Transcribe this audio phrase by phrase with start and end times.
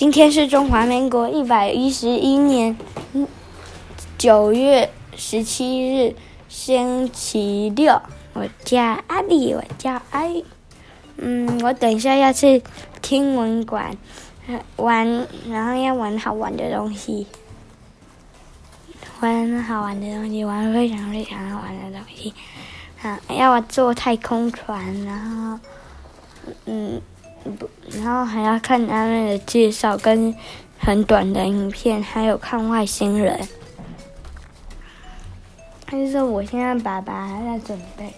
[0.00, 2.74] 今天是中华民国一百一十一年
[4.16, 6.16] 九月十七日，
[6.48, 8.00] 星期六。
[8.32, 10.46] 我叫阿丽，我叫阿丽。
[11.18, 12.62] 嗯，我等一下要去
[13.02, 13.94] 天文馆
[14.76, 15.06] 玩，
[15.50, 17.26] 然后要玩好玩的东西，
[19.20, 22.32] 玩好玩的东西，玩非常非常好玩的东西。
[23.02, 25.58] 啊，要我坐太空船，然后，
[26.64, 27.02] 嗯。
[27.58, 30.34] 不，然后还要看他们的介绍跟
[30.78, 33.48] 很短的影片，还有看外星人。
[35.90, 38.12] 但是我现在爸爸还在准备，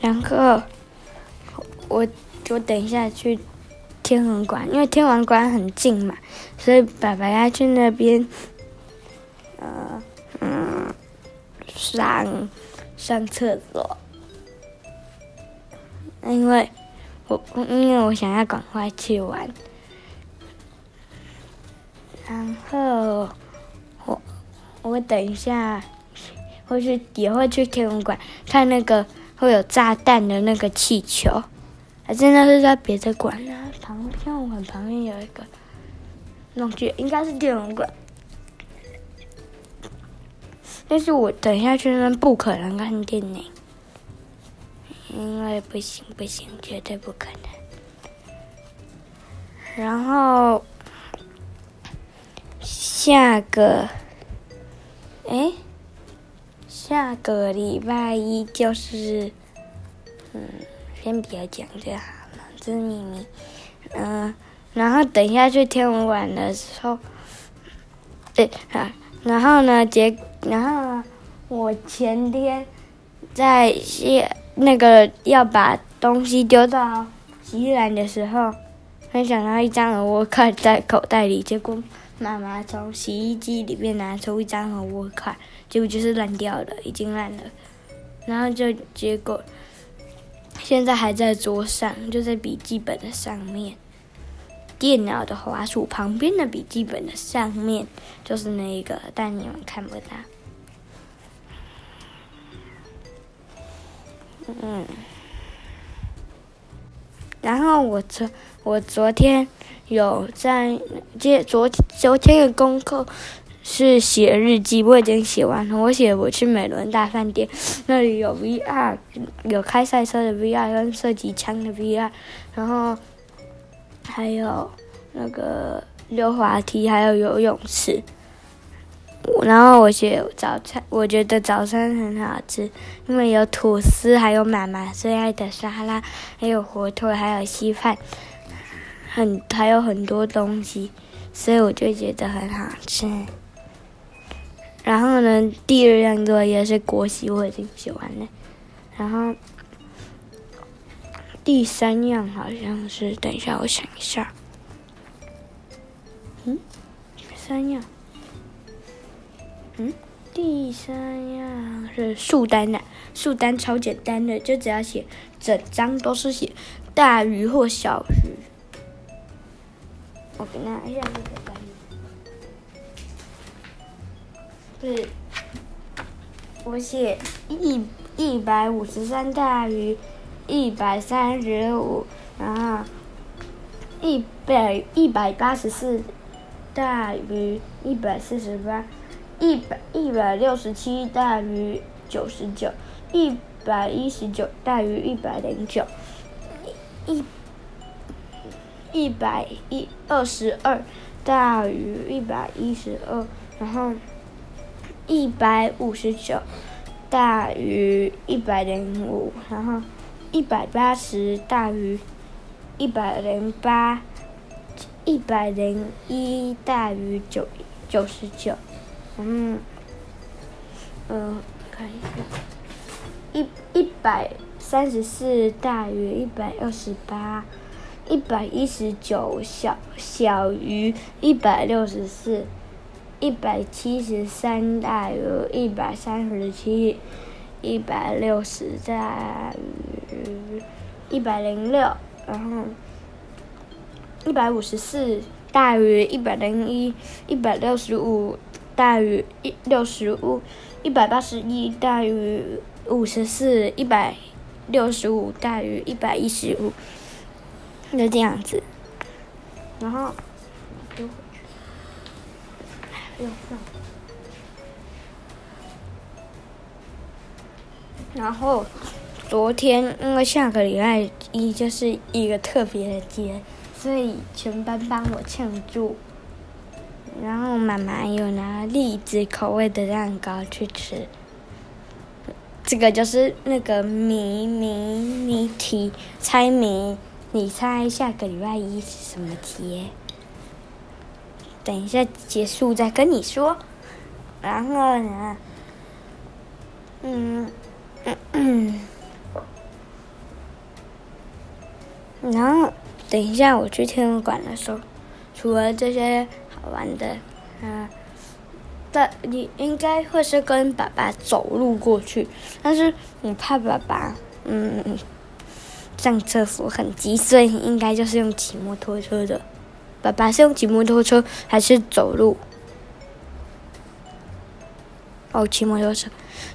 [0.00, 0.60] 然后
[1.88, 2.06] 我
[2.50, 3.38] 我等一下去
[4.02, 6.16] 天文馆，因为天文馆很近嘛，
[6.58, 8.26] 所以爸爸要去那边，
[9.58, 10.02] 呃
[10.40, 10.92] 嗯，
[11.68, 12.48] 上
[12.96, 13.96] 上厕所。
[16.24, 16.70] 因为
[17.28, 19.48] 我因为我想要赶快去玩，
[22.28, 23.28] 然后
[24.04, 24.20] 我
[24.82, 25.82] 我等一下
[26.66, 29.04] 会去也会去天文馆看那个
[29.36, 31.42] 会有炸弹的那个气球，
[32.04, 33.52] 还是那是在别的馆呢？
[33.80, 35.42] 旁天文馆旁边有一个
[36.54, 37.92] 弄具，应该是天文馆，
[40.86, 43.44] 但是我等一下去那边不可能看电影。
[45.12, 47.40] 因为不行不行，绝对不可能。
[49.76, 50.64] 然后
[52.60, 53.88] 下个，
[55.28, 55.52] 哎，
[56.68, 59.32] 下个礼拜一就是，
[60.32, 60.48] 嗯，
[61.02, 61.98] 先不要讲就好
[62.36, 63.26] 了，这是秘密。
[63.94, 64.34] 嗯，
[64.72, 66.98] 然后等一下去天文馆的时候，
[68.34, 68.90] 对啊，
[69.24, 71.04] 然后呢，结，然后呢，
[71.48, 72.66] 我前天
[73.34, 74.36] 在下。
[74.54, 77.06] 那个要把东西丢到
[77.42, 78.52] 洗衣篮的时候，
[79.10, 81.82] 没想到一张欧沃卡在口袋里，结果
[82.18, 85.36] 妈妈从洗衣机里面拿出一张欧沃卡，
[85.68, 87.42] 结果就是烂掉了，已经烂了。
[88.26, 89.42] 然后就结果
[90.60, 93.74] 现在还在桌上，就在笔记本的上面，
[94.78, 97.86] 电脑的滑鼠旁边的笔记本的上面，
[98.24, 100.02] 就是那一个，但你们看不到。
[104.60, 104.84] 嗯，
[107.40, 108.28] 然后我昨
[108.62, 109.46] 我昨天
[109.88, 110.78] 有在
[111.18, 113.06] 接昨昨天的功课
[113.62, 115.76] 是写日记，我已经写完了。
[115.76, 117.48] 我写我去美伦大饭店，
[117.86, 118.98] 那里有 VR，
[119.44, 122.10] 有开赛车的 VR 跟射击枪的 VR，
[122.54, 122.96] 然后
[124.04, 124.70] 还有
[125.12, 128.02] 那个溜滑梯，还有游泳池。
[129.44, 132.70] 然后我写早餐，我觉得早餐很好吃，
[133.06, 136.02] 因为有吐司，还有妈妈最爱的沙拉，
[136.38, 137.96] 还有火腿，还有稀饭，
[139.12, 140.90] 很还有很多东西，
[141.32, 143.08] 所以我就觉得很好吃。
[144.84, 148.28] 然后呢，第二样作业是国习，我已经写完了。
[148.96, 149.34] 然后
[151.44, 154.32] 第三样好像是，等一下我想一下，
[156.44, 156.58] 嗯，
[157.34, 157.82] 三样。
[160.34, 162.80] 第三样是数单的，
[163.14, 165.04] 数单超简单的，就只要写
[165.38, 166.52] 整张都是写
[166.94, 168.32] 大于或小于。
[170.38, 171.54] 我给拿一下这个单，
[174.80, 175.08] 是，
[176.64, 177.18] 我写
[177.48, 177.84] 一
[178.16, 179.96] 一百五十三大于
[180.46, 182.06] 一百三十五，
[182.38, 182.84] 然后
[184.00, 186.02] 一百一百八十四
[186.72, 188.84] 大于一百四十八。
[189.42, 192.70] 一百一百六十七大于九十九，
[193.12, 195.84] 一百一十九大于一百零九，
[197.06, 197.24] 一
[198.92, 200.80] 一百一二十二
[201.24, 203.26] 大于一百一十二，
[203.58, 203.92] 然后
[205.08, 206.38] 一百五十九
[207.10, 209.82] 大于一百零五，然后
[210.30, 211.98] 一百八十大于
[212.78, 214.02] 一百零八，
[215.04, 217.48] 一百零一大于九
[217.88, 218.54] 九十九。
[219.18, 219.58] 嗯，
[221.08, 221.38] 嗯，
[221.70, 222.08] 看一下，
[223.34, 227.44] 一一百三十四大于一百二十八，
[228.08, 232.46] 一百一十九小小于一百六十四，
[233.20, 235.18] 一百七十三大于
[235.52, 236.98] 一百三十七，
[237.60, 239.54] 一百六十大
[240.10, 240.62] 于
[241.10, 241.80] 一百零六，
[242.26, 242.64] 然后
[244.24, 245.20] 一百五十四
[245.52, 246.94] 大于一百零一，
[247.26, 248.38] 一百六十五。
[248.74, 250.40] 大于一六十五，
[250.82, 252.42] 一百八十一大于
[252.88, 254.14] 五十四，一百
[254.68, 256.72] 六十五大于一百一十五，
[257.96, 258.62] 就这样子，
[259.80, 260.12] 然后，
[268.14, 268.64] 然后
[269.28, 273.40] 昨天因为下个礼拜一就是一个特别的节，
[273.76, 275.96] 所以全班帮我庆祝。
[277.20, 281.08] 然后妈妈又拿栗子口味的蛋糕去吃。
[282.64, 286.96] 这个就是那个谜谜谜题猜谜，
[287.32, 289.86] 你猜下个礼拜一是什么节？
[291.64, 293.56] 等一下结束再跟你说。
[294.40, 295.36] 然后呢，
[297.02, 297.50] 嗯
[298.04, 298.80] 嗯嗯，
[302.22, 302.72] 然后
[303.10, 304.78] 等一下我去天文馆的时候，
[305.34, 306.26] 除了这些
[306.70, 307.16] 玩的，
[307.62, 307.88] 嗯。
[308.94, 312.28] 但你应该会是跟爸爸走路过去，
[312.62, 312.92] 但是
[313.22, 314.14] 我怕爸爸，
[314.44, 314.98] 嗯，
[315.96, 319.40] 上厕所很急，所以应该就是用骑摩托车的。
[320.02, 322.36] 爸爸是用骑摩托车还是走路？
[325.32, 326.10] 哦，骑摩托车。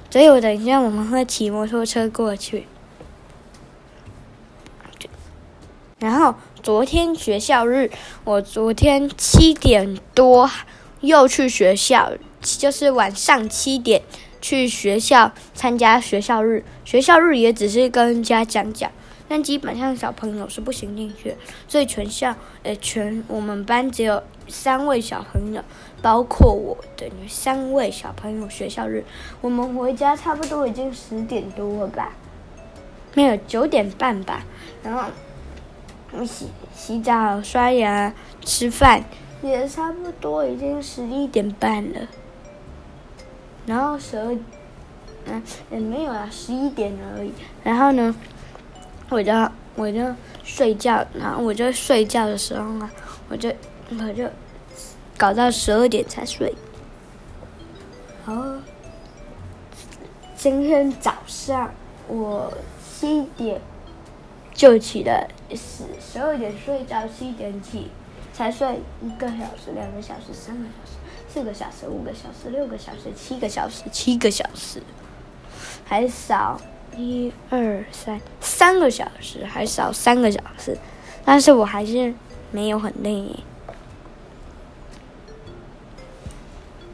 [0.08, 2.68] 所以我等一下我们会骑摩托车过去。
[5.98, 7.90] 然后昨天学校日，
[8.24, 10.50] 我昨天七点多
[11.00, 12.12] 又去学校。
[12.40, 14.00] 就是晚上七点
[14.40, 18.92] 去学校参加学校日，学校日也只是跟家长讲，
[19.26, 21.34] 但基本上小朋友是不行进去，
[21.66, 25.60] 所以全校呃全我们班只有三位小朋友，
[26.00, 29.04] 包括我等于三位小朋友学校日，
[29.40, 32.12] 我们回家差不多已经十点多了吧，
[33.14, 34.44] 没有九点半吧，
[34.84, 35.02] 然后
[36.26, 39.04] 洗洗澡、刷牙、吃饭，
[39.42, 42.00] 也差不多已经十一点半了。
[43.66, 44.38] 然后十二，
[45.26, 47.32] 嗯，也没有啊，十一点而已。
[47.62, 48.14] 然后呢，
[49.10, 49.32] 我就
[49.76, 50.00] 我就
[50.42, 52.90] 睡觉，然后我就睡觉的时候啊，
[53.28, 53.52] 我就
[53.90, 54.28] 我就
[55.16, 56.54] 搞到十二点才睡。
[58.26, 58.44] 然后
[60.36, 61.70] 今天早上
[62.06, 62.52] 我
[62.82, 63.60] 七点
[64.58, 67.86] 就起了，十十二点睡觉，七点起
[68.32, 70.98] 才睡一个小时、两个小时、三个小时。
[71.30, 74.82] 四个小时、五个小时、六个小时、七个小时、七个小时，
[75.84, 76.60] 还少
[76.96, 80.76] 一二三三个小时，还少三个小时，
[81.24, 82.12] 但是我还是
[82.50, 83.28] 没有很累。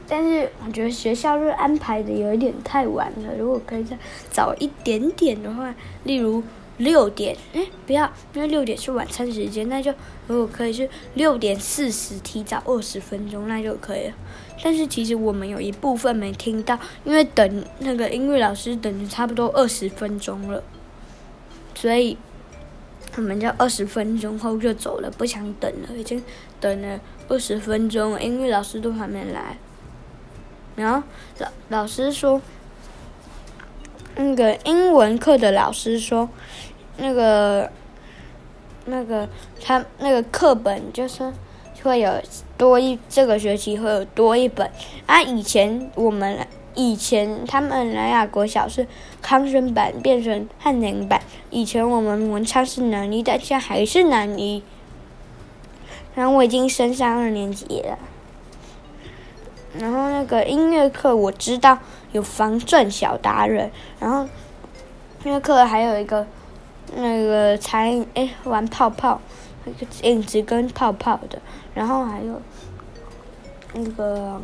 [0.06, 3.96] 但是我觉得学校日安排的有一点太晚了，如果可以再
[4.30, 5.72] 早一点点的话，
[6.02, 6.42] 例如
[6.78, 9.92] 六点，哎，不要，因为六点是晚餐时间，那就
[10.26, 14.14] 如果可以是六点四十，提早二十分钟，那就可以了。
[14.62, 20.62] 但是其实我们有一部分没听到，因为等那个音乐老师等了差不多二十分钟了，
[21.74, 22.16] 所以
[23.16, 26.22] 我们就二十分钟后就走了，不想等了，已经
[26.60, 29.58] 等了二十分钟，音乐老师都还没来。
[30.76, 31.06] 然后
[31.38, 32.40] 老老师说，
[34.16, 36.28] 那个英文课的老师说，
[36.96, 37.70] 那个
[38.86, 39.28] 那个
[39.62, 41.32] 他那个课本就是。
[41.82, 42.10] 会有
[42.56, 44.70] 多一这个学期会有多一本
[45.04, 45.20] 啊！
[45.20, 46.38] 以前我们
[46.74, 48.86] 以前他们南亚国小是
[49.20, 51.20] 康生版变成汉宁版，
[51.50, 54.62] 以前我们文昌是南一，但现在还是南一。
[56.14, 57.98] 然后我已经升上二年级了。
[59.78, 61.78] 然后那个音乐课我知道
[62.12, 64.24] 有防震小达人，然后
[65.24, 66.26] 音乐课还有一个
[66.96, 69.20] 那个才哎玩泡泡。
[69.66, 71.40] 一个影子跟泡泡的，
[71.72, 72.38] 然后还有
[73.72, 74.38] 那个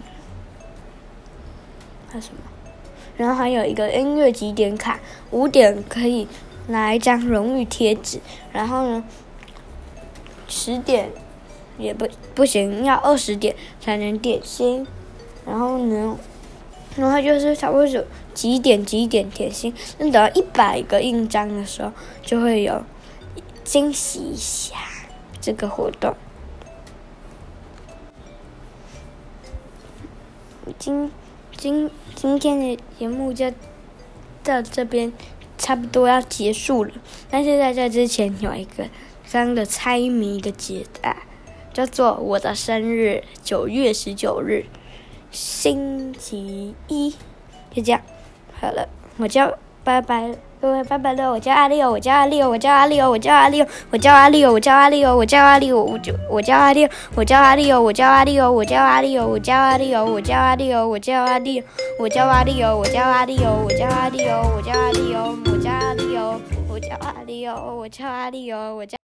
[2.09, 2.41] 还有什么？
[3.19, 4.99] 然后还有一个音乐几点卡，
[5.31, 6.27] 五点可以
[6.69, 8.19] 拿一张荣誉贴纸，
[8.51, 9.05] 然后呢，
[10.49, 11.11] 十点
[11.77, 14.87] 也不不行，要二十点才能点心，
[15.47, 16.17] 然后呢，
[16.97, 18.05] 然后就是差不多有
[18.35, 21.93] 几点几点点心，那等到一百个印章的时候，
[22.23, 22.83] 就会有
[23.65, 24.77] 惊喜一下。
[25.43, 26.15] 这个活动，
[30.79, 31.11] 今
[31.57, 33.51] 今今天的节目就
[34.45, 35.11] 到这边，
[35.57, 36.93] 差不多要结束了。
[37.31, 38.85] 但是在这之前有一个
[39.27, 41.17] 这样的猜谜的解答，
[41.73, 44.67] 叫做我的生日九月十九日，
[45.31, 47.15] 星期一，
[47.73, 48.01] 就这样，
[48.61, 49.53] 好了，我叫
[49.85, 50.35] 拜拜。
[50.61, 61.65] 各位拜拜了，我叫阿丽哦，我叫阿丽哦，我叫阿丽哦，我叫阿丽哦，我叫阿丽哦，我叫阿丽哦，我叫阿丽哦，我就我叫阿丽哦，我叫阿丽哦，我叫阿丽哦，我叫阿丽哦，我叫阿丽哦，我叫阿丽哦，我叫阿丽，
[61.99, 69.00] 我叫阿丽欧，我叫阿丽哦，我叫阿丽哦，我叫阿丽哦，我叫阿丽哦，我叫阿丽哦，我叫阿丽欧，我叫。